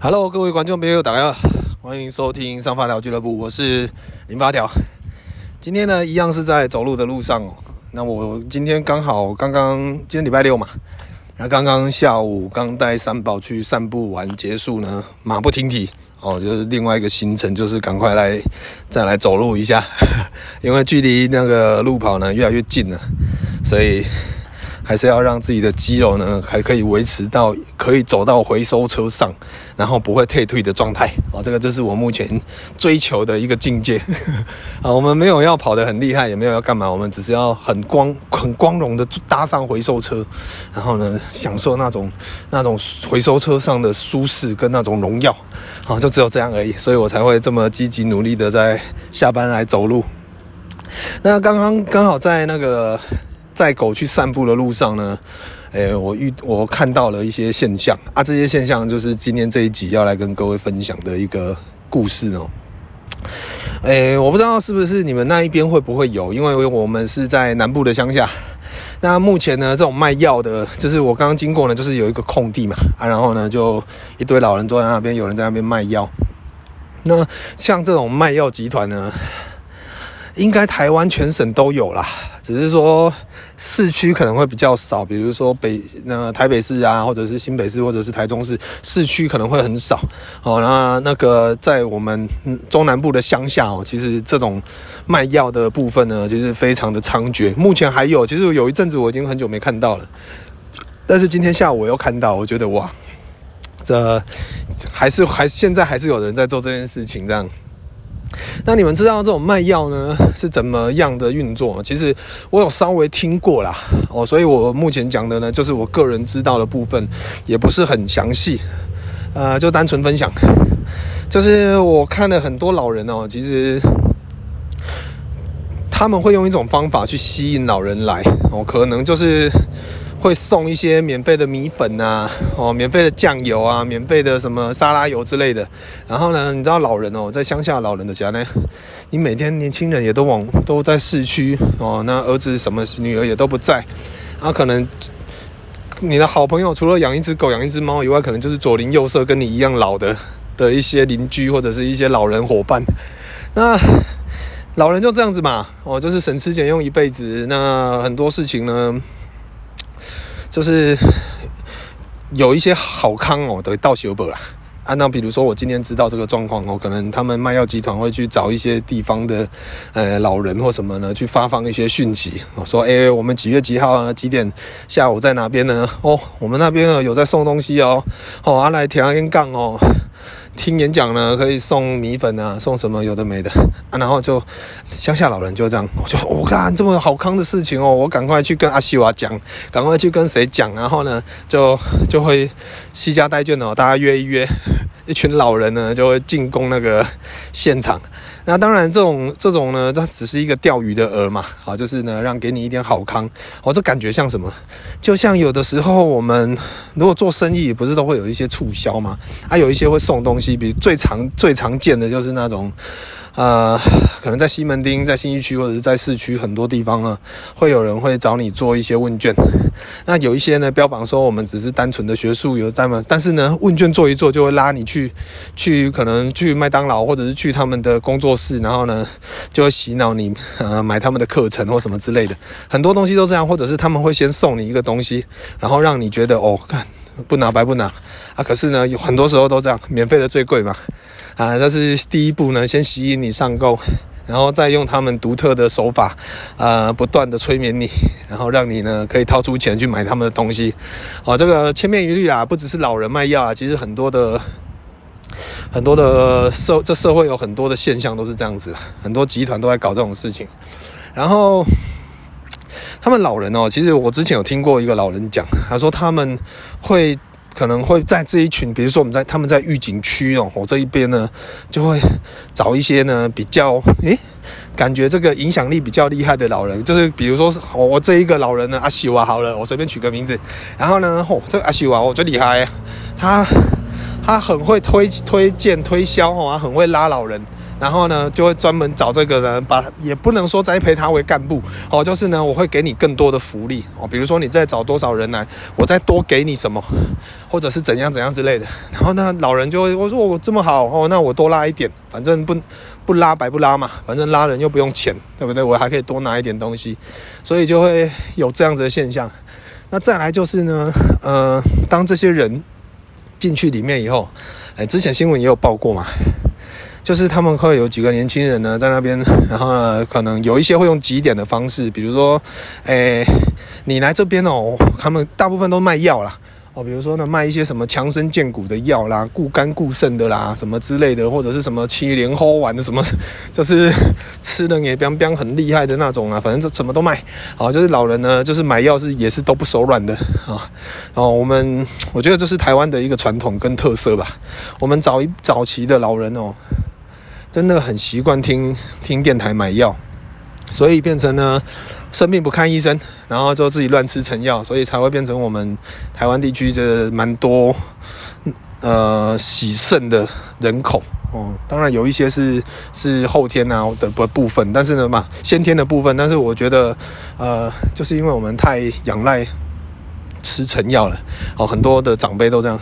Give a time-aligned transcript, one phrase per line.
[0.00, 1.50] Hello，各位观众朋友，大家好，
[1.82, 3.90] 欢迎收听上发条俱乐部，我是
[4.28, 4.70] 林八条。
[5.60, 7.52] 今天呢，一样是在走路的路上哦。
[7.90, 9.76] 那我今天刚好刚刚
[10.06, 10.68] 今天礼拜六嘛，
[11.36, 15.90] 那刚刚下午刚带三宝去散步完结束呢，马不停蹄
[16.20, 18.40] 哦，就是另外一个行程，就是赶快来
[18.88, 19.84] 再来走路一下，
[20.62, 23.00] 因为距离那个路跑呢越来越近了，
[23.64, 24.04] 所以。
[24.88, 29.30] 还是要让自己的肌肉呢，还可以维持到可以走到回收车上，
[29.76, 31.42] 然后不会退退的状态哦。
[31.42, 32.40] 这个就是我目前
[32.78, 34.00] 追求的一个境界
[34.80, 34.90] 啊。
[34.90, 40.24] 我们没有要跑得很厉害，也没有要干嘛，我们只是要很光很光荣的搭上回收车，
[40.74, 42.10] 然后呢，享受那种
[42.48, 42.78] 那种
[43.10, 45.36] 回收车上的舒适跟那种荣耀
[45.86, 46.72] 啊，就只有这样而已。
[46.72, 48.80] 所以我才会这么积极努力的在
[49.12, 50.02] 下班来走路。
[51.22, 52.98] 那刚刚刚好在那个。
[53.58, 55.18] 在狗去散步的路上呢，
[55.72, 61.56] 诶、我遇我看到了一些现象啊，这些现象就是今天这一集要来跟各位分享的一个
[61.90, 62.48] 故事哦。
[63.82, 68.30] 诶、我不知道是不是你们那一边会不会有，因为我们是在南部的乡下。
[69.00, 73.82] 那目前呢，这种卖药的，就是我刚刚经过呢，就是有一个空地嘛啊，然后呢，就
[74.18, 76.08] 一堆老人坐在那边，有人在那边卖药。
[77.02, 79.12] 那像这种卖药集团呢，
[80.36, 82.06] 应该台湾全省都有啦，
[82.48, 83.12] 只是说
[83.58, 90.00] 市区可能会比较少，比如说北那台北市啊，或者是新北市，或者是台中市，市区可能会很少。
[90.42, 92.26] 哦，那那个在我们
[92.70, 94.62] 中南部的乡下哦，其实这种
[95.04, 97.54] 卖药的部分呢，其实非常的猖獗。
[97.54, 100.08] 目前还有，其实有一阵子我已经很久没看到了，
[101.06, 102.90] 但是今天下午我又看到，我觉得哇，
[103.84, 104.22] 这
[104.90, 107.46] 还是还现在还是有人在做这件事情，这样。
[108.64, 111.80] 那你们知道这种卖药呢是怎么样的运作吗？
[111.82, 112.14] 其实
[112.50, 113.74] 我有稍微听过啦，
[114.10, 117.06] 哦，所以我目前讲的呢，就是我个人知道的部分，
[117.46, 118.60] 也不是很详细，
[119.34, 120.30] 呃，就单纯分享。
[121.30, 123.80] 就是我看了很多老人哦，其实
[125.90, 129.50] 他们会用一种方法去吸引老人来，哦，可能就是。
[130.20, 135.66] 会送一些免费的米粉啊，哦，免费的酱油啊，免费的什么沙拉油之类的。
[136.08, 138.44] 然后呢，你知道老人哦，在乡下老人的家呢，
[139.10, 143.84] 你每天年轻人也都往都在市区哦，那儿子什么女儿也都不在，
[144.42, 144.86] 那，可能
[146.00, 150.16] 你的好朋友除了养一只狗、养一只猫以外，可能就是左邻右舍跟你一样老的
[150.56, 152.82] 的一些邻居或者是一些老人伙伴。
[153.54, 153.78] 那
[154.74, 159.00] 老人就这样子嘛，哦，就是省吃俭用一辈子，那很多事情呢。
[160.58, 160.98] 就是
[162.34, 164.36] 有一些好康哦的到小本啦，
[164.82, 169.48] 按照比如说我今天知道这个状况哦，可能他们卖药集团会去找一些地方的
[169.92, 174.52] 呃老人或什么呢，去发放一些讯息，我说哎，我们几月几号啊，几点
[174.88, 175.88] 下午在哪边呢？
[176.02, 178.02] 哦，我们那边啊有在送东西哦，
[178.42, 179.78] 哦，啊来调音杠哦。
[180.58, 183.48] 听演讲呢，可以送米粉啊，送什么有的没的。
[183.90, 184.42] 啊，然后就
[184.90, 192.50] 乡下老人就这样，我就我看这么好康的事情哦，我赶快去跟阿西娃讲，赶快去跟谁讲，然后呢，就就会
[192.98, 194.44] 西家待眷哦，大家约一约。
[195.06, 197.06] 一群老人呢，就会进攻那个
[197.52, 197.98] 现场。
[198.44, 203.24] 那当然，这种这种呢，它只是一个钓鱼的饵嘛，啊，就是呢，让给你一点好康。
[203.62, 204.52] 哦，这感觉像什么？
[205.00, 206.58] 就像有的时候我们
[206.94, 209.16] 如果做生意，不是都会有一些促销嘛？
[209.48, 212.70] 啊，有一些会送东西，比如最常最常见的就是那种。
[213.38, 213.78] 呃，
[214.20, 217.16] 可能在西门町、在新义区或者是在市区很多地方呢，
[217.54, 219.32] 会有人会找你做一些问卷。
[220.06, 225.12] 那有一些呢，标榜说我们只是单纯的学术有单嘛，但是呢，问卷做一做就会拉你去，
[225.54, 229.06] 去可能去麦当劳或者是去他们的工作室，然后呢，
[229.52, 232.34] 就会洗脑你，呃，买他们的课程或什么之类的。
[232.66, 235.24] 很多东西都这样，或者是他们会先送你一个东西，
[235.60, 236.84] 然后让你觉得哦，看
[237.26, 237.92] 不拿白不拿
[238.34, 238.44] 啊。
[238.44, 240.76] 可是呢，有很多时候都这样，免费的最贵嘛。
[241.36, 243.78] 啊，这是第一步呢，先吸引你上钩，
[244.26, 246.16] 然后再用他们独特的手法，
[246.56, 247.88] 呃，不断的催眠你，
[248.28, 250.74] 然后让你呢可以掏出钱去买他们的东西。
[251.24, 254.40] 哦，这个千篇一律啊，不只是老人卖药啊，其实很多的
[255.70, 260.48] 很多的社这社会有很多的现象都是这样子，很多集团都在搞这种事情。
[261.14, 261.64] 然后
[263.00, 266.38] 他们老人哦，其实我之前有听过一个老人讲，他说他们
[266.80, 267.18] 会。
[267.54, 271.28] 可能会在这一群，比如说我们在他们在预警区哦，我这一边呢
[271.68, 272.00] 就会
[272.54, 274.16] 找一些呢比较诶，
[274.76, 280.38] 感觉这个影响力比较厉害的老人，就是比如说我我这一个老人呢阿修啊，好了，我随便取个名字，
[280.78, 282.64] 然后呢，哦，这个阿修啊，我觉得厉害，
[283.18, 283.44] 他
[284.24, 287.44] 他很会推推荐推销哦，他很会拉老人。
[287.80, 295.46] 然后呢，就会专门找这个人，把也不能说栽培他为干部哦，就是呢，我会给你更多的福利哦，比如说你再找多少人来，
[295.76, 296.82] 我再多给你什么，
[297.48, 298.66] 或者是怎样怎样之类的。
[298.92, 302.56] 然后呢，老人就会我说我这么好哦，那我多拉一点，反正不
[303.06, 305.62] 不拉白不拉嘛，反正拉人又不用钱，对不对？
[305.62, 306.98] 我还可以多拿一点东西，
[307.44, 309.30] 所以就会有这样子的现象。
[309.90, 310.92] 那再来就是呢，
[311.22, 312.62] 呃，当这些人
[313.38, 314.28] 进去里面以后，
[314.76, 316.04] 哎，之前新闻也有报过嘛。
[317.08, 319.18] 就是他们会有几个年轻人呢， 在那边，
[319.48, 322.38] 然后呢，可能有一些会用几点的方式，比如说，
[322.84, 323.24] 诶，
[323.86, 326.38] 你来这边哦，他们大部分都卖药啦，
[326.74, 333.02] 哦，比如说呢，卖一些什么强身健骨的药啦，固肝固肾的啦，什么之类的，或者是什么七连喝丸的什么，
[333.54, 333.90] 就是
[334.42, 337.24] 吃的也比较很厉害的那种啊，反正就什么都卖。
[337.56, 340.12] 好，就是老人呢，就是买药是也是都不手软的
[340.46, 340.70] 啊。
[341.14, 344.26] 哦，我们我觉得这是台湾的一个传统跟特色吧。
[344.78, 346.54] 我们早一早期的老人哦。
[347.50, 349.96] 真的很习惯听听电台买药，
[350.70, 351.60] 所以变成呢
[352.12, 355.76] 生病不看医生，然后就自己乱吃成药，所以才会变成我们
[356.12, 357.74] 台湾地区这蛮多
[358.80, 360.28] 呃洗肾的
[360.60, 361.02] 人口
[361.32, 361.52] 哦。
[361.66, 362.62] 当然有一些是
[362.92, 366.96] 是后天啊的部部分，但是呢嘛先天的部分，但是我觉得
[367.38, 369.46] 呃就是因为我们太仰赖
[370.42, 371.16] 吃成药了
[371.56, 372.78] 哦，很多的长辈都这样。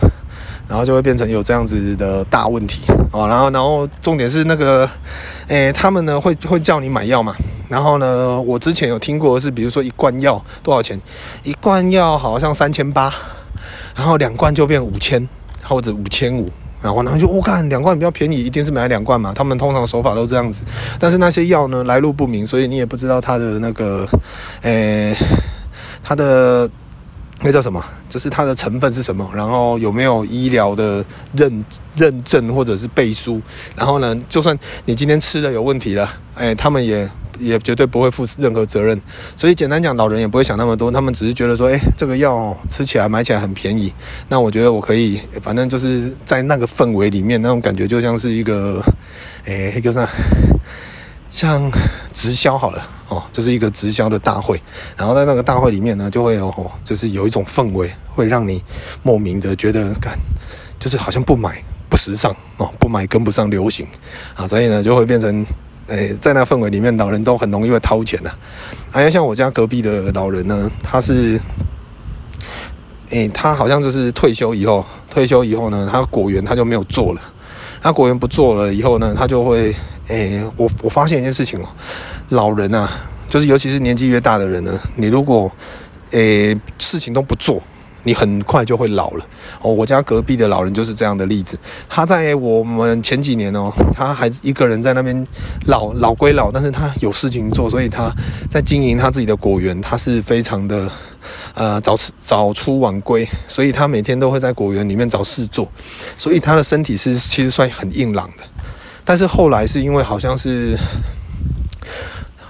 [0.67, 2.81] 然后就会变成有这样子的大问题
[3.11, 4.89] 哦，然后然后重点是那个，
[5.47, 7.33] 诶，他们呢会会叫你买药嘛，
[7.69, 10.99] 然后呢，我之前有听过是，比如说一罐药多少钱？
[11.43, 13.11] 一罐药好像三千八，
[13.95, 15.25] 然后两罐就变五千
[15.63, 20.65] 或者五千五，然后然后就我看两罐比较便宜，一定是买两罐嘛，他们通常手法都这样子，
[20.99, 24.05] 但是那些药呢来路不明，所以你也不知道它的那个，
[24.63, 25.15] 诶，
[26.03, 26.69] 它的。
[27.41, 27.83] 那叫什么？
[28.09, 29.29] 就是它的成分是什么？
[29.33, 31.63] 然后有没有医疗的认
[31.95, 33.39] 认证或者是背书？
[33.75, 37.07] 然后呢，就算你今天吃了有问题了，哎，他们也
[37.39, 38.99] 也绝对不会负任何责任。
[39.35, 43.93] 所以简单讲，老人也不会想那么多，他们只是觉得说，哎，这个药吃起来买起来很便宜，
[44.29, 48.83] 那我觉得我可以，反正就是在那个氛围里面，那种感觉就像是一个，
[49.45, 50.07] 哎，一个啥？
[51.29, 51.69] 像
[52.13, 54.61] 直销好了哦，就是一个直销的大会，
[54.95, 58.61] 然后在那个大会里面呢，就会有哦，就是有一种氛围，会让你
[59.03, 60.17] 莫名的觉得，感
[60.79, 63.87] 就是好像不买不时尚哦，不买跟不上流行
[64.35, 65.45] 啊，所以呢，就会变成，
[65.87, 68.31] 诶，在那氛围里面，老人都很容易会掏钱的。
[68.91, 71.39] 还有像我家隔壁的老人呢，他是，
[73.09, 77.21] 诶，他好像就是退休以后，退休以后呢，他果园他就没有做了，
[77.81, 79.73] 他果园不做了以后呢，他就会。
[80.07, 81.67] 诶、我我发现一件事情哦，
[82.29, 82.89] 老人啊，
[83.29, 85.51] 就是尤其是年纪越大的人呢，你如果
[86.11, 87.61] 诶、事情都不做，
[88.03, 89.25] 你很快就会老了
[89.61, 89.73] 哦。
[89.73, 91.59] 我家隔壁的老人就是这样的例子。
[91.89, 95.27] 他在我们前几年哦，他还一个人在那边
[95.65, 98.09] 老老归老，但是他有事情做，所以他
[98.49, 100.89] 在经营他自己的果园，他是非常的
[101.53, 105.69] 呃早早出晚归，所以他每天都会在果园里面找事做，
[106.17, 108.45] 所以他的身体是其实算很硬朗的。
[109.09, 110.77] 但是后来是因为好像是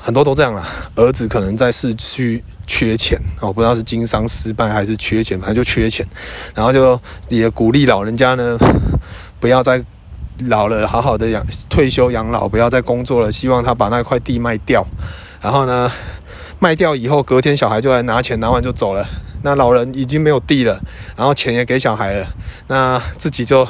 [0.01, 0.65] 很多都这样了，
[0.95, 6.03] 儿子可能在市区缺钱哦，不知道是经商失败还是缺钱，反正就缺钱，
[6.55, 6.99] 然后就
[7.29, 8.57] 也鼓励老人家呢，
[9.39, 9.79] 不要再
[10.47, 14.83] 老了，好好的养退休养老，不要再工作了，希望他把那块地卖掉，
[15.39, 15.91] 然后呢，
[16.57, 19.07] 卖掉以后隔天小孩就来拿钱，拿完就走了。
[19.43, 20.81] 那老人已经没有地了，
[21.15, 22.27] 然后钱也给小孩了，
[22.67, 23.63] 那自己就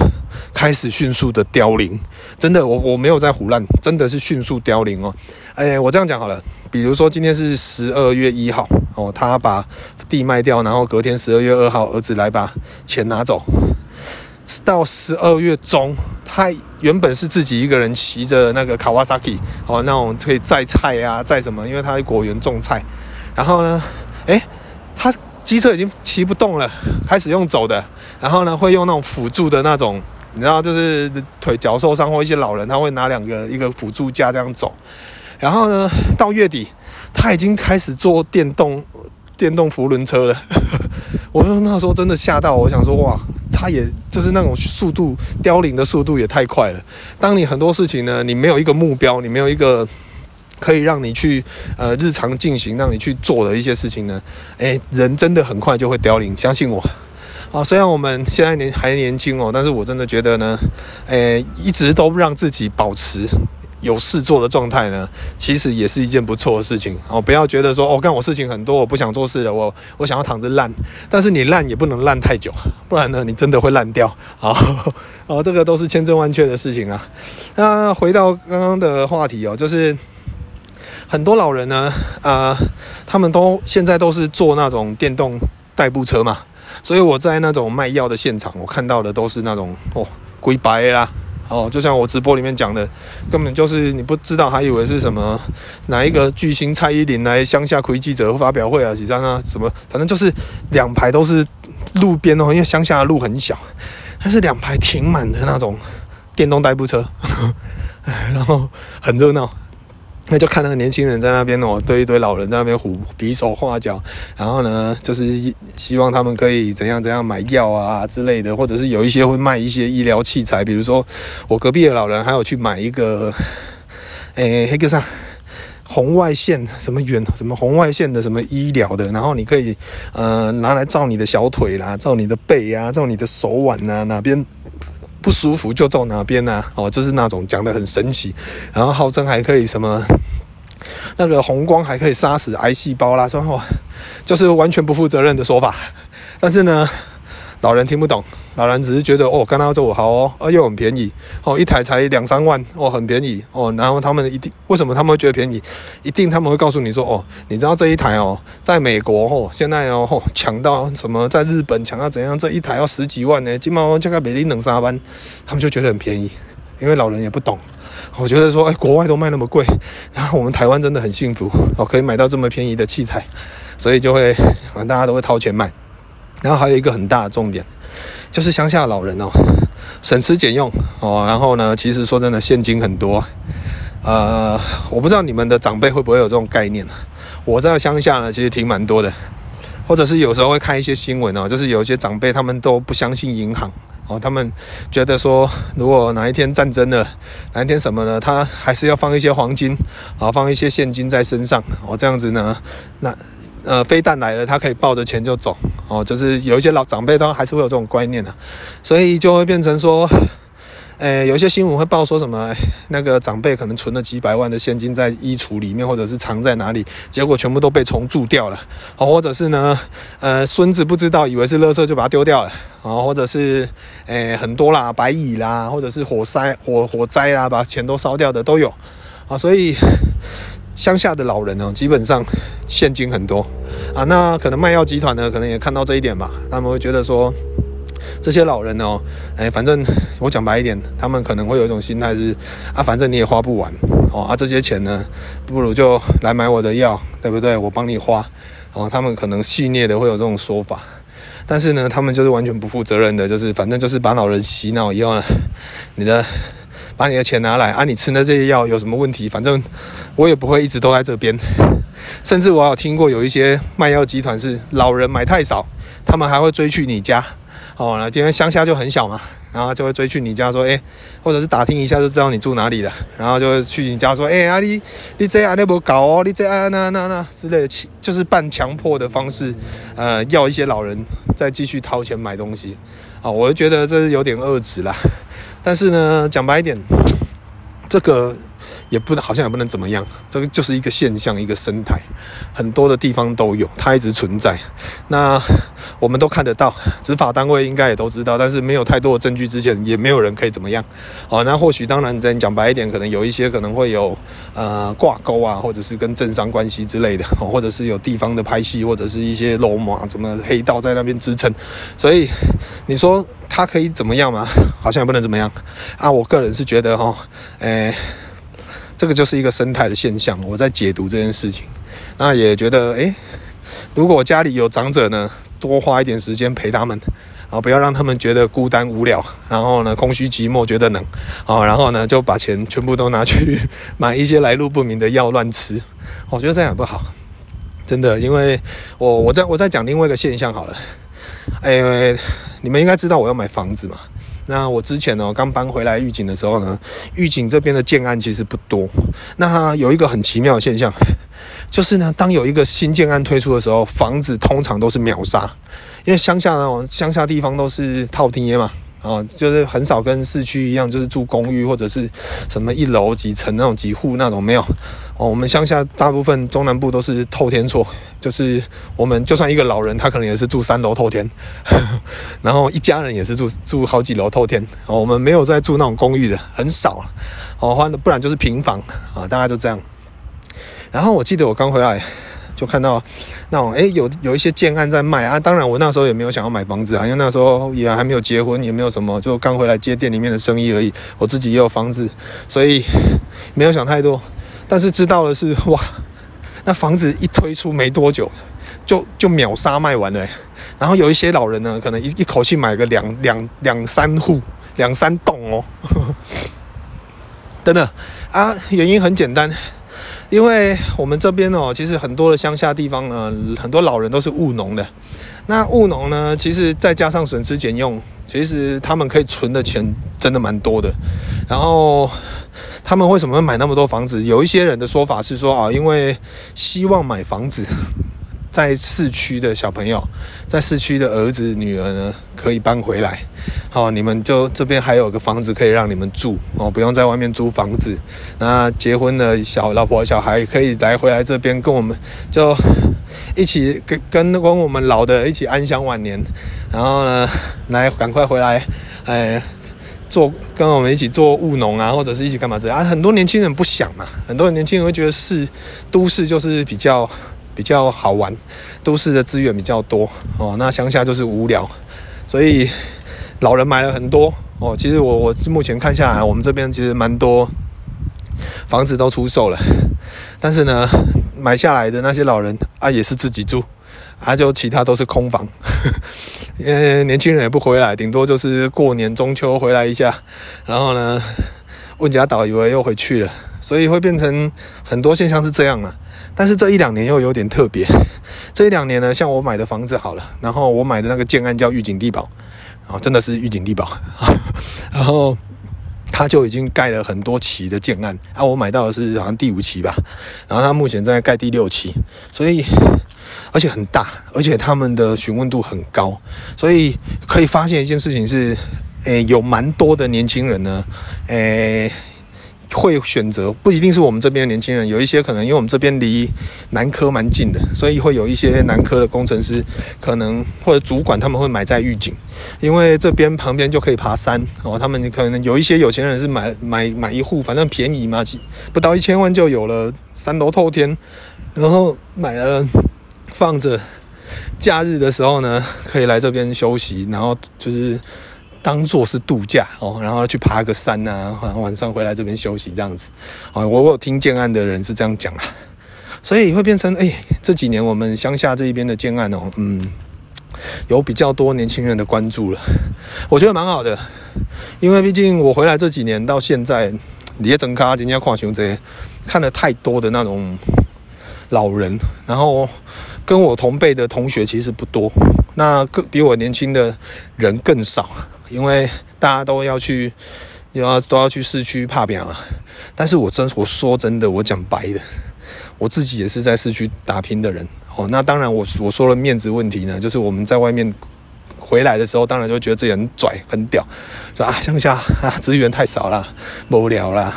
[0.57, 1.99] 开始迅速的凋零。
[2.39, 5.13] 真的，我我没有在胡乱，真的是迅速凋零哦。
[5.53, 9.63] 哎，我这样讲好了，比如说今天是十二月一号哦，他把
[10.09, 12.51] 地卖掉，然后隔天十二月二号儿子来把
[12.87, 13.43] 钱拿走。
[14.65, 15.95] 到十二月中，
[16.25, 19.37] 他原本是自己一个人骑着那个 Kawasaki
[19.67, 21.67] 哦，那种可以载菜啊，载什么？
[21.67, 22.81] 因为他在果园种菜。
[23.35, 23.83] 然后呢，
[24.25, 24.41] 哎，
[24.95, 25.13] 他。
[25.47, 26.69] 机车已经骑不动了，
[27.07, 27.81] 开始用走的，
[28.19, 30.01] 然后呢，会用那种辅助的那种，
[30.37, 34.71] 你知道，就是腿脚受伤或一些老人，他会拿两个一个辅助架这样走。
[35.39, 36.67] 然后呢，到月底，
[37.13, 38.83] 他已经开始坐电动
[39.35, 40.41] 电动扶轮车了。
[41.33, 43.19] 我说那时候真的吓到我，想说哇，
[43.51, 46.79] 他也就是那种速度凋零的速度也太快了。
[47.19, 49.87] 当你很多事情呢，你没有一个目标，你没有一个。
[50.59, 51.43] 可以让你去
[51.77, 54.19] 呃日常进行，让你去做的一些事情呢，
[54.57, 56.83] 诶，人真的很快就会凋零，相信我。
[57.51, 60.59] 啊，虽然我们现在年还年轻哦，但是我真的觉得呢，
[61.07, 63.25] 诶，一直都让自己保持
[63.79, 67.21] 有事做的状态呢，其实也是一件不错的事情哦。
[67.21, 70.71] 不要觉得说哦，干我事情很多，我不想做事了，我我想要躺着烂。
[71.09, 72.51] 但是你烂也不能烂太久，
[72.89, 74.13] 不然呢，你真的会烂掉。
[74.37, 74.55] 好，
[75.27, 77.07] 哦，这个都是千真万确的事情啊。
[77.55, 79.97] 那回到刚刚的话题哦，就是
[81.07, 82.57] 很多老人呢，啊、
[83.05, 85.39] 他们都现在都是坐那种电动
[85.75, 86.39] 代步车嘛，
[86.83, 90.07] 所以我在那种卖药的现场，我看到的都是那种哦，
[90.39, 91.09] 龟白啦。
[91.49, 92.85] 哦，就像我直播里面讲的，
[93.31, 95.39] 根本就是你不知道，还以为是什么
[95.87, 100.29] 哪一个巨星蔡依林来乡下开记者发表会啊，几张啊，什么，反正就是
[100.71, 101.47] 两排都是
[101.93, 103.57] 路边哦，因为乡下的路很小，
[104.19, 105.77] 但是两排停满的那种
[106.35, 107.05] 电动代步车，
[108.03, 108.67] 然后
[109.01, 109.49] 很热闹。
[110.29, 114.01] 那就看那个年轻人在那边哦，对一堆老人在那边胡比手画脚，
[114.35, 121.05] 然后呢，就是希望他们可以怎样怎样买药啊之类的，或者是有一些会卖一些医疗器材，比如说
[121.47, 123.33] 我隔壁的老人还有去买一个，
[124.35, 125.01] 诶，那个啥，
[125.85, 129.77] 红外线什么远什么红外线的什么医疗的，然后你可以
[130.11, 134.45] 呃拿来照你的小腿啦，照你的背啊，照你的手腕啊，哪边。
[135.27, 136.63] 不舒服就照哪边呢？
[136.73, 138.33] 哦，就是那种讲得很神奇，
[138.71, 140.01] 然后号称还可以什么，
[141.17, 143.61] 那个红光还可以杀死癌细胞啦，说哇，
[144.23, 145.75] 就是完全不负责任的说法。
[146.39, 146.89] 但是呢，
[147.61, 148.23] 老人听不懂。
[148.55, 151.11] 老人只是觉得哦，刚刚这我好哦，而又很便宜
[151.43, 153.71] 哦，一台才两三万哦，很便宜哦。
[153.77, 155.61] 然后他们一定为什么他们会觉得便宜？
[156.01, 162.35] 一定他们会告诉你说哦，你知道这一台哦，在美国哦，现在哦抢到什么，在日本抢到怎样？
[162.37, 164.99] 这一台要十几万呢，金毛这个美林冷沙班，
[165.45, 166.31] 他们就觉得很便宜，
[166.79, 167.59] 因为老人也不懂。
[168.15, 169.63] 我觉得说，哎，国外都卖那么贵，
[170.13, 173.23] 然后我们台湾真的很幸福哦，可以买到这么便宜的器材，
[173.77, 174.35] 所以就会
[174.73, 175.71] 大家都会掏钱买。
[176.47, 177.65] 然后还有一个很大的重点。
[178.29, 179.29] 就是乡下老人哦，
[180.01, 183.23] 省吃俭用哦，然后呢，其实说真的，现金很多。
[184.03, 184.59] 呃，
[184.91, 186.85] 我不知道你们的长辈会不会有这种概念。
[187.45, 189.11] 我在乡下呢，其实挺蛮多的，
[189.87, 193.71] 或者是有时候会看一些新闻哦，就是有一些长辈他们都不相信银行
[194.07, 194.51] 哦，他们
[194.91, 197.07] 觉得说，如果哪一天战争了，
[197.53, 199.75] 哪一天什么呢，他还是要放一些黄金
[200.19, 202.55] 啊，放一些现金在身上哦，这样子呢，
[202.99, 203.15] 那。
[203.63, 206.03] 呃，飞弹来了，他可以抱着钱就走哦。
[206.03, 208.33] 就是有一些老长辈，他还是会有这种观念的，
[208.81, 210.09] 所以就会变成说，
[210.99, 212.53] 诶，有一些新闻会报说什么，
[212.89, 218.57] 那个长辈可能存了几百万的现金在衣橱里面，或者是藏在哪里，结果全部都被虫蛀掉了，
[218.95, 219.77] 哦，或者是呢，
[220.19, 222.49] 呃，孙子不知道，以为是垃圾就把它丢掉了，
[222.83, 223.67] 啊，或者是，
[224.05, 228.73] 诶，很多啦，白蚁啦，或者是火灾火火灾啦，把钱都烧掉的都有，
[229.27, 229.75] 啊，所以。
[230.77, 232.23] 乡下的老人呢，基本上
[232.67, 233.45] 现金很多
[233.95, 234.03] 啊。
[234.03, 236.29] 那可能卖药集团呢，可能也看到这一点吧。
[236.51, 237.33] 他们会觉得说，
[238.21, 239.01] 这些老人哦，
[239.35, 239.83] 哎，反正
[240.19, 242.33] 我讲白一点，他们可能会有一种心态是
[242.75, 243.73] 啊，反正你也花不完
[244.13, 245.03] 哦，啊，这些钱呢，
[245.47, 247.57] 不如就来买我的药，对不对？
[247.57, 248.23] 我帮你花
[248.73, 248.87] 哦。
[248.89, 250.79] 他们可能戏谑的会有这种说法，
[251.47, 255.23] 但是呢，他们就是完全不负责任的，就是反正就是把老人洗脑以后呢，
[255.95, 256.23] 你的。
[256.97, 257.83] 把你的钱拿来啊！
[257.83, 259.29] 你吃的这些药有什么问题？
[259.29, 259.63] 反正
[260.15, 261.37] 我也不会一直都在这边。
[262.23, 265.65] 甚至我有听过有一些卖药集团是老人买太少，
[266.05, 267.23] 他们还会追去你家。
[267.77, 269.21] 哦，那今天乡下就很小嘛，
[269.53, 270.81] 然后就会追去你家说，哎，
[271.21, 274.81] 或者是打听一下就知道你住哪里了，然后就会去你家说，哎，啊你
[275.19, 277.67] 你这样那不搞哦，你这样那那那之类，
[278.01, 279.53] 就是半强迫的方式，
[279.95, 280.97] 呃，要一些老人
[281.35, 282.75] 再继续掏钱买东西。
[283.21, 284.95] 啊，我就觉得这是有点恶质啦。
[285.67, 286.81] 但是呢，讲白一点，
[287.89, 288.33] 这个
[288.87, 292.01] 也不好像也不能怎么样，这个就是一个现象，一个生态，
[292.53, 294.57] 很多的地方都有，它一直存在。
[295.09, 295.37] 那
[295.99, 300.83] 我们都看得到，执法单位应该也都知道，但是没有太多的证据之前，也没有人可以怎么样。
[301.29, 304.17] 哦，那或许当然再讲白一点，可能有一些可能会有
[304.53, 311.53] 呃挂钩啊，或者是跟政商关系之类的， 或者是有地方的拍戏，或者是一些龙马怎么黑道在那边支撑，
[311.95, 312.29] 所以
[312.85, 313.25] 你说。
[313.49, 314.45] 他可以怎么样吗？
[314.79, 315.51] 好像也不能怎么样
[315.97, 316.11] 啊！
[316.11, 317.17] 我个人是觉得哈，
[317.57, 317.91] 诶，
[318.95, 320.39] 这个就是一个生态的现象。
[320.45, 321.65] 我在解读这件事情，
[322.19, 323.15] 那也觉得，诶，
[323.95, 325.27] 如果家里有长者呢，
[325.59, 326.99] 多花一点时间陪他们，
[327.49, 331.03] 啊，不要让他们觉得孤单无聊，然后呢，空虚寂寞，觉得冷，
[331.45, 333.59] 啊，然后呢，就把钱全部都拿去
[333.97, 335.81] 买一些来路不明的药乱吃，
[336.29, 337.01] 我觉得这样不好，
[337.85, 338.59] 真的，因为
[338.97, 340.75] 我我再我再讲另外一个现象好了。
[341.61, 342.17] 哎，
[342.61, 343.97] 你们应该知道我要买房子嘛？
[344.47, 346.79] 那我之前呢，刚搬回来玉井的时候呢，
[347.15, 348.87] 玉井这边的建案其实不多。
[349.37, 350.91] 那有一个很奇妙的现象，
[351.69, 355.49] 就是呢，当有一个新建案推出的时候，房子通常都是秒杀，
[356.05, 362.09] 因为乡下呢乡下地方都是套厅嘛，哦，就是很少跟市区一样，就是住公寓或者是
[362.49, 364.61] 什么一楼几层那种几户那种没有。
[365.17, 367.85] 哦，我们乡下大部分中南部都是透天厝，
[368.19, 368.61] 就是
[368.95, 371.29] 我们就算一个老人，他可能也是住三楼透天，
[372.41, 374.61] 然后一家人也是住住好几楼透天。
[374.85, 377.03] 哦，我们没有在住那种公寓的，很少。
[377.59, 378.79] 哦，不然就是平房
[379.15, 379.79] 啊，大概就这样。
[380.91, 382.03] 然后我记得我刚回来。
[382.57, 383.01] 就看到
[383.51, 385.39] 那种哎、有有一些建案在卖啊。
[385.39, 390.91] 当然，我那时候也没有想要买房子啊，因为那时候也还没有结婚，也没有什么，就刚回来接店里面的生意而已。
[391.19, 392.09] 我自己也有房子，
[392.49, 392.83] 所以
[393.53, 394.19] 没有想太多。
[394.67, 395.79] 但是知道的是，哇，
[396.65, 398.29] 那房子一推出没多久，
[398.85, 400.27] 就就秒杀卖完了、
[400.79, 404.41] 然后有一些老人呢，可能一一口气买个两两两三户、
[404.77, 405.63] 两三栋哦。
[407.63, 407.89] 真的
[408.31, 409.49] 啊，原因很简单。
[410.29, 414.85] 因为我们这边哦，其实很多的乡下地方呢，很多老人都是务农的。
[415.45, 420.93] 那务农呢，其实再加上省吃俭用，其实他们可以存的钱真的蛮多的。
[421.47, 422.09] 然后
[422.83, 424.21] 他们为什么会买那么多房子？
[424.25, 426.17] 有一些人的说法是说啊，因为
[426.53, 427.65] 希望买房子。
[428.57, 430.03] 在市区的小朋友，
[430.47, 433.19] 在市区的儿子女儿呢，可以搬回来。
[433.69, 437.95] 好，你们就这边还有个房子可以让你们住哦，不用在外面租房子。
[438.39, 441.95] 那结婚的小老婆小孩可以来回来这边跟我们，
[442.31, 442.57] 就
[443.35, 446.19] 一起跟跟跟我们老的一起安享晚年。
[446.71, 447.29] 然后呢，
[447.67, 448.65] 来赶快回来，
[449.05, 449.39] 哎，
[450.09, 452.83] 做跟我们一起做务农啊，或者是一起干嘛这样啊？
[452.83, 455.47] 很多年轻人不想嘛，很多年轻人会觉得市
[455.91, 457.07] 都市就是比较。
[457.57, 458.31] 比较好玩，
[458.83, 461.67] 都市的资源比较多哦，那乡下就是无聊，
[462.27, 462.69] 所以
[463.39, 464.75] 老人买了很多哦。
[464.77, 467.49] 其实我我目前看下来，我们这边其实蛮多
[468.67, 469.57] 房子都出售了，
[470.39, 470.87] 但是呢，
[471.35, 473.63] 买下来的那些老人啊，也是自己住，
[474.23, 475.47] 啊，就其他都是空房，
[476.59, 480.15] 因为年轻人也不回来，顶多就是过年中秋回来一下，
[480.67, 481.19] 然后呢，
[481.97, 484.51] 问假导游又回去了，所以会变成
[484.87, 485.95] 很多现象是这样了。
[486.37, 487.83] 但是这一两年又有点特别，
[488.53, 492.29] 这一两年呢，像我买的房子好了，然后我买的那个建案叫玉井地堡，
[492.87, 493.89] 啊，真的是玉井地堡，
[494.93, 495.35] 然后
[496.11, 499.95] 他就已经盖了很多期的建案，啊，我买到的是好像第五期吧，
[500.47, 501.91] 然后他目前在盖第六期，
[502.31, 502.63] 所以
[503.51, 506.21] 而且很大，而且他们的询问度很高，
[506.55, 506.95] 所以
[507.27, 508.55] 可以发现一件事情是，
[509.05, 510.85] 诶，有蛮多的年轻人呢，
[511.29, 511.91] 诶。
[512.73, 516.29] 会选择不一定是我们这边的年轻人，有一些可能因为我们这边离
[516.71, 519.63] 南科蛮近的，所以会有一些南科的工程师
[520.01, 522.13] 可能或者主管他们会买在玉井，
[522.59, 524.77] 因为这边旁边就可以爬山哦。
[524.77, 528.39] 他们可能有一些有钱人是买买买一户，反正便宜嘛，几
[528.73, 530.97] 不到一千万就有了三楼透天，
[531.53, 532.67] 然后买了
[533.27, 533.79] 放着，
[534.59, 537.99] 假日的时候呢可以来这边休息，然后就是。
[538.67, 543.11] 当做是度假哦，然后去爬个山呐、啊，晚上回来这边休息这样子。
[543.53, 545.43] 啊，我我有听建案的人是这样讲啦，
[546.21, 547.09] 所以会变成哎，
[547.41, 549.89] 这几年我们乡下这一边的建案哦，嗯，
[550.89, 552.59] 有比较多年轻人的关注了，
[553.29, 553.97] 我觉得蛮好的，
[554.81, 556.91] 因为毕竟我回来这几年到现在，
[557.37, 558.77] 你也整咖今天看熊贼，
[559.25, 560.57] 看了太多的那种
[561.51, 562.67] 老人，然后
[563.25, 565.09] 跟我同辈的同学其实不多，
[565.55, 566.93] 那更比我年轻的
[567.37, 568.09] 人更少。
[568.49, 570.11] 因为大家都要去，
[570.73, 572.39] 要都要去市区打拼啊。
[572.95, 574.99] 但是我真我说真的，我讲白的，
[575.77, 578.07] 我自己也是在市区打拼的人哦。
[578.09, 580.91] 那当然我，我我说了面子问题呢，就是我们在外面
[581.59, 583.85] 回来的时候，当然就觉得自己很拽很屌，
[584.35, 586.27] 说啊乡下啊资源太少了，
[586.69, 587.33] 无聊啦。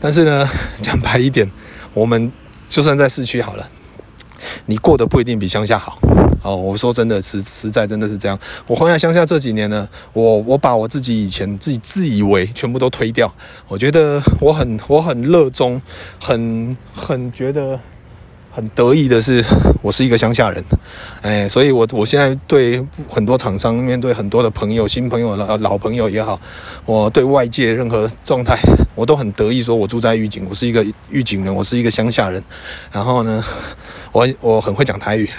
[0.00, 0.48] 但是呢，
[0.80, 1.50] 讲白一点，
[1.94, 2.32] 我们
[2.68, 3.68] 就算在市区好了，
[4.66, 5.98] 你过得不一定比乡下好。
[6.42, 8.38] 哦，我说真的，实实在真的是这样。
[8.66, 13.32] 我回来乡下这几年呢，我我把我自己以前自己自以为全部都推掉。
[13.68, 15.80] 我觉得我很我很热衷，
[16.20, 17.78] 很很觉得
[18.50, 19.44] 很得意的是，
[19.82, 20.62] 我是一个乡下人。
[21.22, 26.40] 哎，所以我我现在对很多厂商，面对很多的朋友、新朋友、老老朋友也好，
[26.84, 28.58] 我对外界任何状态，
[28.96, 32.42] 我都很得意，说我住在玉井，我是一个玉井人，我是一个乡下人。
[32.90, 33.44] 然后呢，
[34.10, 35.30] 我我很会讲台语。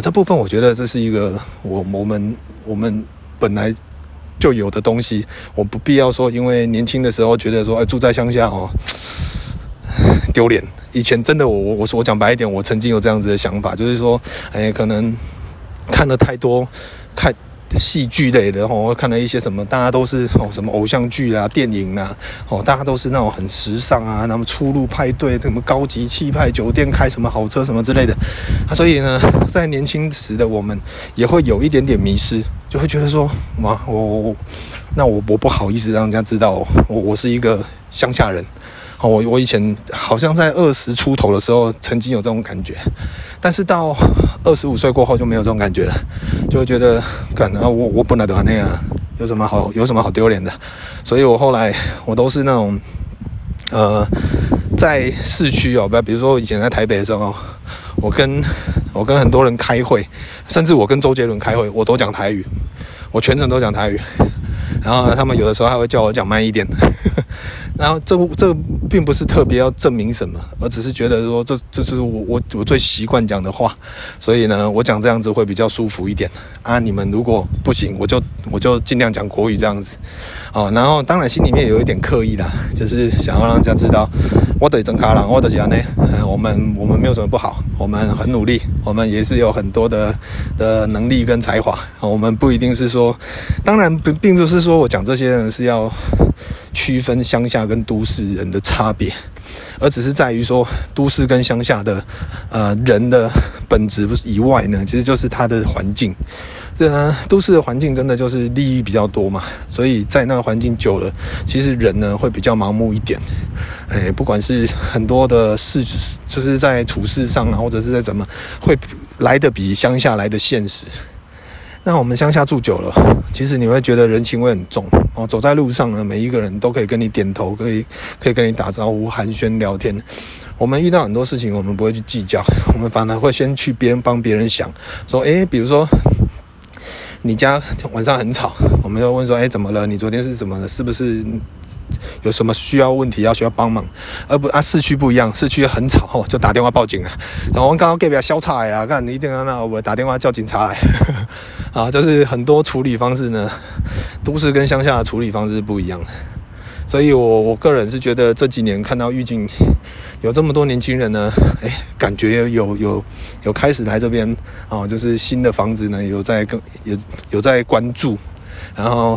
[0.00, 3.04] 这部分我觉得这是一个我我们我们
[3.38, 3.74] 本来
[4.38, 8.70] 就有的东西，我不必要说，因为年轻的时候觉得说，哎，住在乡下哦，
[10.32, 10.62] 丢脸。
[10.92, 14.20] 以前真的我我我我讲白一点，我曾经有这样子的想法，就是说，
[14.52, 15.14] 哎，可能
[15.90, 16.66] 看了太多
[17.14, 17.34] 看。
[17.76, 22.16] 戏剧类的哦，看了一些什么，大家都是哦什么偶像剧啊、电影啊，
[22.48, 28.14] 哦，大家都是那种很时尚啊，那么出入派对，什么高级气派酒店，开什么豪车什么之类的，
[28.68, 30.78] 啊，所以呢，在年轻时的我们
[31.14, 33.30] 也会有一点点迷失就会觉得说，
[33.62, 34.36] 哇，我我我
[34.94, 38.44] 那我我不好意思让人家知道我我是一个乡下人。
[39.00, 42.74] 哦，我我以前好像在二十出头的时候曾经有这种感觉，
[43.40, 43.96] 但是到
[44.42, 45.94] 二十五岁过后就没有这种感觉了，
[46.50, 47.00] 就觉得，
[47.34, 48.68] 干啊，我我本来都那样，
[49.18, 50.52] 有什么好有什么好丢脸的？
[51.04, 51.72] 所以我后来
[52.04, 52.76] 我都是那种，
[53.70, 54.04] 呃，
[54.76, 57.32] 在市区哦，不，比如说以前在台北的时候，
[57.96, 58.42] 我跟
[58.92, 60.04] 我跟很多人开会，
[60.48, 62.44] 甚至我跟周杰伦开会，我都讲台语，
[63.12, 64.00] 我全程都讲台语，
[64.82, 66.66] 然后他们有的时候还会叫我讲慢一点。
[67.78, 68.52] 然后这这
[68.90, 73.72] 并不是特别要证明什么，我只是觉得说这这是我我我最习惯讲的话，
[74.18, 76.28] 所以呢，我讲这样子会比较舒服一点
[76.62, 76.80] 啊。
[76.80, 79.96] 你们如果不行，我就我就尽量讲国语这样子，
[80.52, 80.68] 哦。
[80.74, 84.10] 然后当然心里面有一点刻意啦，就是想要让大家知道，
[84.60, 85.76] 我得真卡朗，我得讲呢，
[86.26, 90.14] 我们我们没有什么不好，我们很努力，我们也是有很多的
[90.56, 91.78] 的能力跟才华。
[92.00, 93.16] 我们不一定是说，
[93.64, 95.92] 当然并并不是说我讲这些人是要。
[96.70, 99.12] 区分乡下跟都市人的差别，
[99.80, 102.04] 而只是在于说，都市跟乡下的
[102.50, 103.28] 呃人的
[103.68, 106.14] 本质以外呢，其实就是他的环境。
[106.78, 111.12] 这、呃、都市的环境真的就是利益比较多嘛，所以在那个环境久了，
[111.44, 113.18] 其实人呢会比较盲目一点。
[113.88, 115.82] 哎，不管是很多的事，
[116.24, 118.24] 就是在处事上啊，或者是在怎么，
[118.60, 118.78] 会
[119.18, 120.86] 来得比乡下来的现实。
[121.82, 122.94] 那我们乡下住久了，
[123.32, 125.26] 其实你会觉得人情味很重哦。
[125.26, 127.84] 走在路上呢，每一个人都可以跟你点头，可以
[128.20, 130.00] 可以跟你打招呼、寒暄聊天。
[130.56, 132.40] 我们遇到很多事情，我们不会去计较，
[132.72, 134.70] 我们反而会先去别人帮别人想，
[135.08, 135.84] 说，诶，比如说。
[137.22, 137.60] 你家
[137.92, 138.52] 晚上很吵，
[138.82, 139.86] 我们就问说：“哎，怎么了？
[139.86, 140.68] 你昨天是怎么了？
[140.68, 141.24] 是不是
[142.22, 143.84] 有什么需要问题要需要帮忙？”
[144.28, 147.10] 而不啊，市区不一样，市区很吵，哦，就打电话报警了。
[147.52, 150.78] 然后我们刚刚给别消差呀，看你一定要那我打电话叫警察来。
[151.74, 153.50] 啊，就是很多处理方式呢，
[154.24, 156.00] 都市跟乡下的处理方式不一样。
[156.86, 159.46] 所以我我个人是觉得这几年看到预警。
[160.20, 163.04] 有这么多年轻人呢， 哎，感觉有有
[163.44, 164.36] 有开始来这边
[164.68, 166.96] 哦，就是新的房子呢，有在跟有
[167.30, 168.18] 有在关注，
[168.74, 169.16] 然后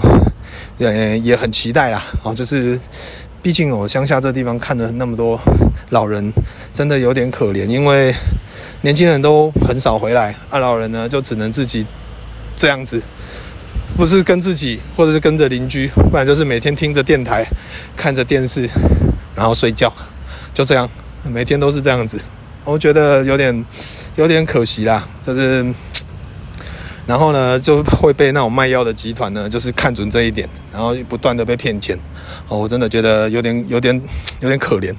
[0.77, 2.79] 也也很期待啊，哦，就是
[3.41, 5.39] 毕竟我乡下这地方看了那么多
[5.89, 6.31] 老人，
[6.71, 8.13] 真的有点可怜，因为
[8.81, 11.83] 年轻人都很少回来，啊，老人呢就只能自己
[12.55, 13.01] 这样子，
[13.97, 17.43] 不是跟自己，或者是跟着邻居，不然就是每天听着电台，
[17.97, 18.69] 看着电视，
[19.35, 19.91] 然后睡觉。
[20.61, 20.87] 就这样，
[21.23, 22.23] 每天都是这样子，
[22.63, 23.65] 我觉得有点
[24.15, 25.07] 有点可惜啦。
[25.25, 25.65] 就是，
[27.07, 31.97] 然后呢，就会被那种卖药的集团呢，就是看准这一点，然后不断的被骗钱。
[32.47, 33.99] 哦，我真的觉得有点有点
[34.39, 34.93] 有点可怜。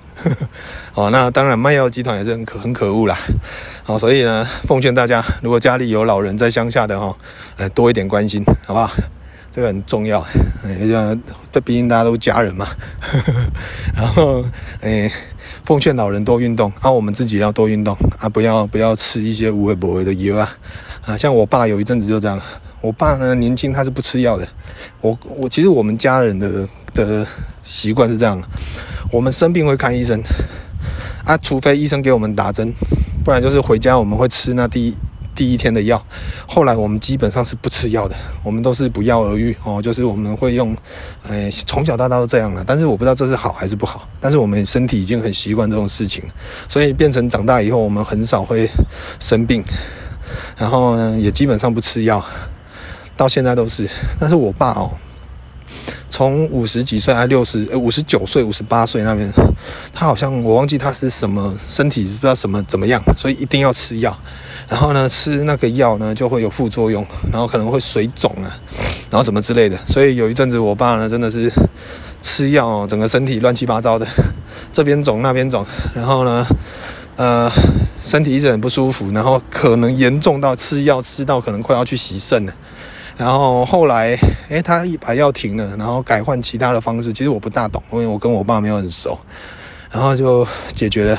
[0.95, 3.17] 哦，那当然卖药集团也是很可很可恶啦。
[3.85, 7.17] 好，所以呢，奉劝大家，如果家里有老人在乡下的哈，
[7.57, 8.91] 呃，多一点关心，好不好？
[9.53, 10.19] 这个很重要。
[10.65, 11.17] 哎，
[11.53, 12.67] 这毕竟大家都家人嘛。
[13.95, 14.45] 然后，
[14.81, 15.09] 哎。
[15.65, 20.57] 奉劝老人多运动，啊，我们自己要多运动啊，不要不要吃一些无味不味的油啊，
[21.05, 22.41] 啊，像我爸有一阵子就这样，
[22.81, 24.47] 我爸呢年轻他是不吃药的，
[25.01, 27.27] 我我其实我们家人的的
[27.61, 28.43] 习惯是这样，
[29.11, 30.21] 我们生病会看医生，
[31.25, 32.73] 啊，除非医生给我们打针，
[33.25, 34.95] 不然就是回家我们会吃那第一。
[35.35, 36.05] 第一天的药，
[36.47, 38.15] 后来我们基本上是不吃药的，
[38.45, 39.57] 我们都是不药而愈。
[39.65, 40.77] 哦，就是我们会用，
[41.27, 46.25] 哎，从小到大都这样了，但是我不知道这是好还是不好，但是我们身体已经很习惯这种事情，
[46.69, 48.69] 所以变成长大以后我们很少会
[49.21, 49.65] 生病，
[50.57, 52.25] 然后呢也基本上不吃药，
[53.17, 53.89] 到现在都是，
[54.21, 54.91] 但是我爸哦，
[56.13, 59.27] 从五十几岁还六十，呃五十九岁五十八岁那边，
[59.95, 64.15] 他好像我忘记他是什么身体不知道什么怎么样，所以一定要吃药。
[64.69, 68.61] 然后呢，吃那个药呢就会有副作用，然后可能会水肿啊，
[69.09, 69.79] 然后什么之类的。
[69.87, 71.51] 所以有一阵子，我爸呢真的是
[72.21, 74.07] 吃药，整个身体乱七八糟的，
[74.71, 76.47] 这边肿那边肿，然后呢，
[77.17, 77.51] 呃，
[78.05, 82.53] 身体一直很不舒服，然后可能严重到吃药吃到可能快要去洗肾了。
[83.23, 87.13] 然后后来，诶，他一把药停了，然后改换其他的方式。
[87.13, 89.17] 其实我不大懂，因为我跟我爸没有很熟，
[89.93, 91.17] 然后就解决了。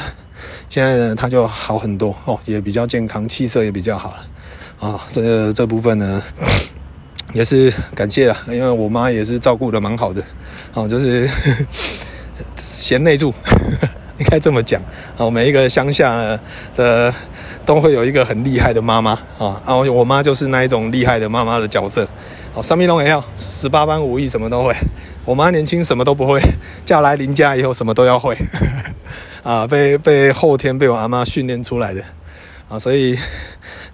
[0.68, 4.18] 现在呢，他就好很多哦，也比较健康，气色也比较好了
[4.82, 5.00] 啊、哦。
[5.14, 6.22] 这个这部分呢，
[7.32, 10.22] 也是感谢了，因为我妈也是照顾得蛮好的
[10.74, 11.30] 哦，就是
[12.60, 13.34] 贤内助，
[14.20, 14.82] 应该这么讲
[15.16, 15.30] 哦。
[15.32, 16.38] 每一个乡下
[16.76, 17.14] 的
[17.66, 22.08] 都会有一个很厉害的妈妈啊，啊，我妈就是那一种厉害的妈妈的角色
[22.54, 22.62] 好。
[22.62, 24.76] 三米龙也要十八般武艺，什么都会。
[25.26, 26.40] 我妈年轻什么都不会，
[26.86, 28.38] 嫁来邻家以后什么都要会。
[29.44, 32.02] 啊，被被后天被我阿妈训练出来的
[32.70, 33.18] 啊，所以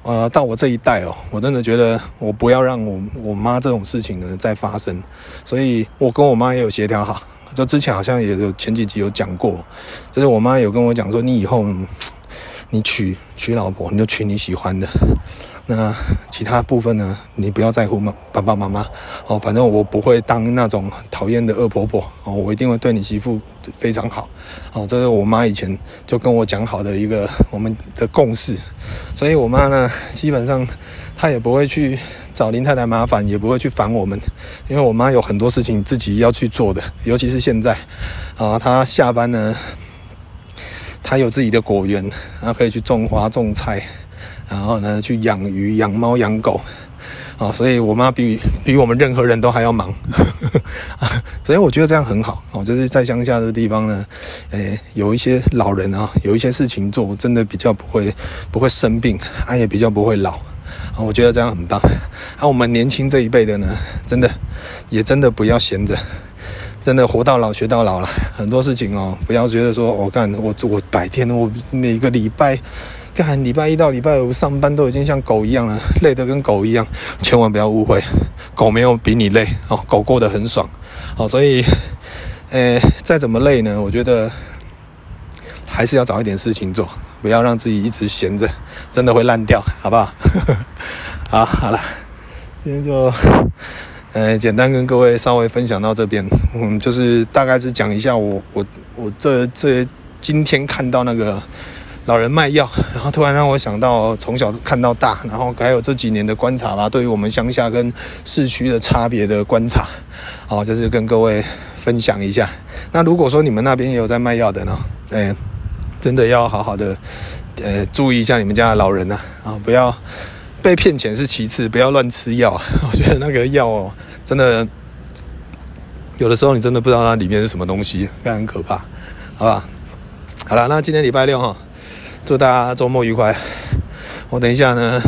[0.03, 5.01] 呃，到我这一代哦，我真的觉得我不要让我我妈这种事情呢再发生，
[5.43, 7.21] 所以我跟我妈也有协调好，
[7.53, 9.57] 就之前好像也有前几集有讲过，
[10.11, 11.65] 就是我妈有跟我讲说，你以后
[12.69, 14.87] 你娶娶老婆，你就娶你喜欢的。
[15.65, 15.93] 那
[16.31, 17.15] 其他部分呢？
[17.35, 18.87] 你不要在乎妈，爸爸妈妈
[19.27, 23.39] 哦，反正我不会当那种讨厌的恶婆婆哦，我一定会对你媳妇
[23.77, 24.27] 非常好
[24.73, 24.87] 哦。
[24.87, 25.77] 这是我妈以前
[26.07, 28.57] 就跟我讲好的一个我们的共识，
[29.13, 30.67] 所以我妈呢，基本上
[31.15, 31.99] 她也不会去
[32.33, 34.19] 找林太太麻烦，也不会去烦我们，
[34.67, 37.77] 因为我妈有很多事情自己要去做的，尤其是现在
[38.37, 39.55] 啊，她下班呢，
[41.03, 42.03] 他有自己的果园，
[42.41, 43.83] 然后可以去种花种菜。
[44.49, 46.59] 然后呢，去养鱼、养猫、养狗，
[47.37, 49.93] 啊，所以我妈比比我们任何人都还要忙，
[51.45, 52.65] 所以我觉得这样很好哦。
[52.65, 54.03] 就是在乡下的地方呢，
[54.49, 58.11] 诶，有一些老人啊，有一些事情做，真的比较不会
[58.51, 61.79] 不会生病，啊，也比较不会老，啊，我觉得这样很棒。
[62.39, 63.67] 啊，我们年轻这一辈的呢，
[64.07, 64.27] 真的
[64.89, 65.95] 也真的不要闲着，
[66.89, 68.09] 真的活到老学到老了。
[68.35, 72.59] 很多事情哦，不要觉得说我干我我白天我每个礼拜。
[73.13, 76.87] 干礼拜一到礼拜五上班都已经像狗一样了， 累得跟狗一样，
[77.21, 78.01] 千万不要误会，
[78.55, 80.67] 狗没有比你累哦，狗过得很爽，
[81.15, 81.63] 哦，所以，
[82.49, 84.31] 呃，再怎么累呢，我觉得
[85.67, 86.89] 还是要找一点事情做，
[87.21, 88.49] 不要让自己一直闲着，
[88.91, 90.11] 真的会烂掉，好不好？
[91.29, 91.79] 好，好了，
[92.63, 93.13] 今天就，
[94.13, 99.87] 呃，简单跟各位稍微分享到这边， 嗯，就是大概是讲一下我我我这这
[100.21, 101.41] 今天看到那个。
[102.05, 107.91] 老人卖药， 然后突然让我想到从小看到大，然后还有这几年的观察吧，对于我们乡下跟
[108.25, 109.85] 市区的差别的观察，
[110.47, 111.43] 好，就是跟各位
[111.75, 112.49] 分享一下。
[112.91, 114.75] 那如果说你们那边也有在卖药的呢，
[115.11, 115.35] 哎，
[116.01, 116.97] 真的要好好的，
[117.61, 119.95] 呃，注意一下你们家的老人呐，啊，不要
[120.61, 122.51] 被骗钱是其次，不要乱吃药。
[122.91, 123.91] 我觉得那个药哦，
[124.25, 124.67] 真的
[126.17, 128.81] 有的时候你真的不知道它里面是什么东西，非常可怕，
[129.37, 129.65] 好吧？
[130.47, 131.55] 好了，那今天礼拜六哈。
[132.25, 133.35] 祝大家周末愉快！
[134.29, 135.01] 我等一下呢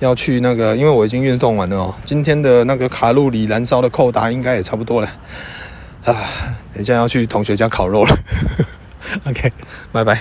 [0.00, 1.94] 要去那个，因为我已经运动完了哦。
[2.04, 5.06] 今天的那个卡路里燃烧的扣打应该也差不多了
[6.04, 6.16] 啊。
[6.72, 8.18] 等一下要去同学家烤肉了。
[9.28, 9.52] OK，
[9.92, 10.20] 拜拜。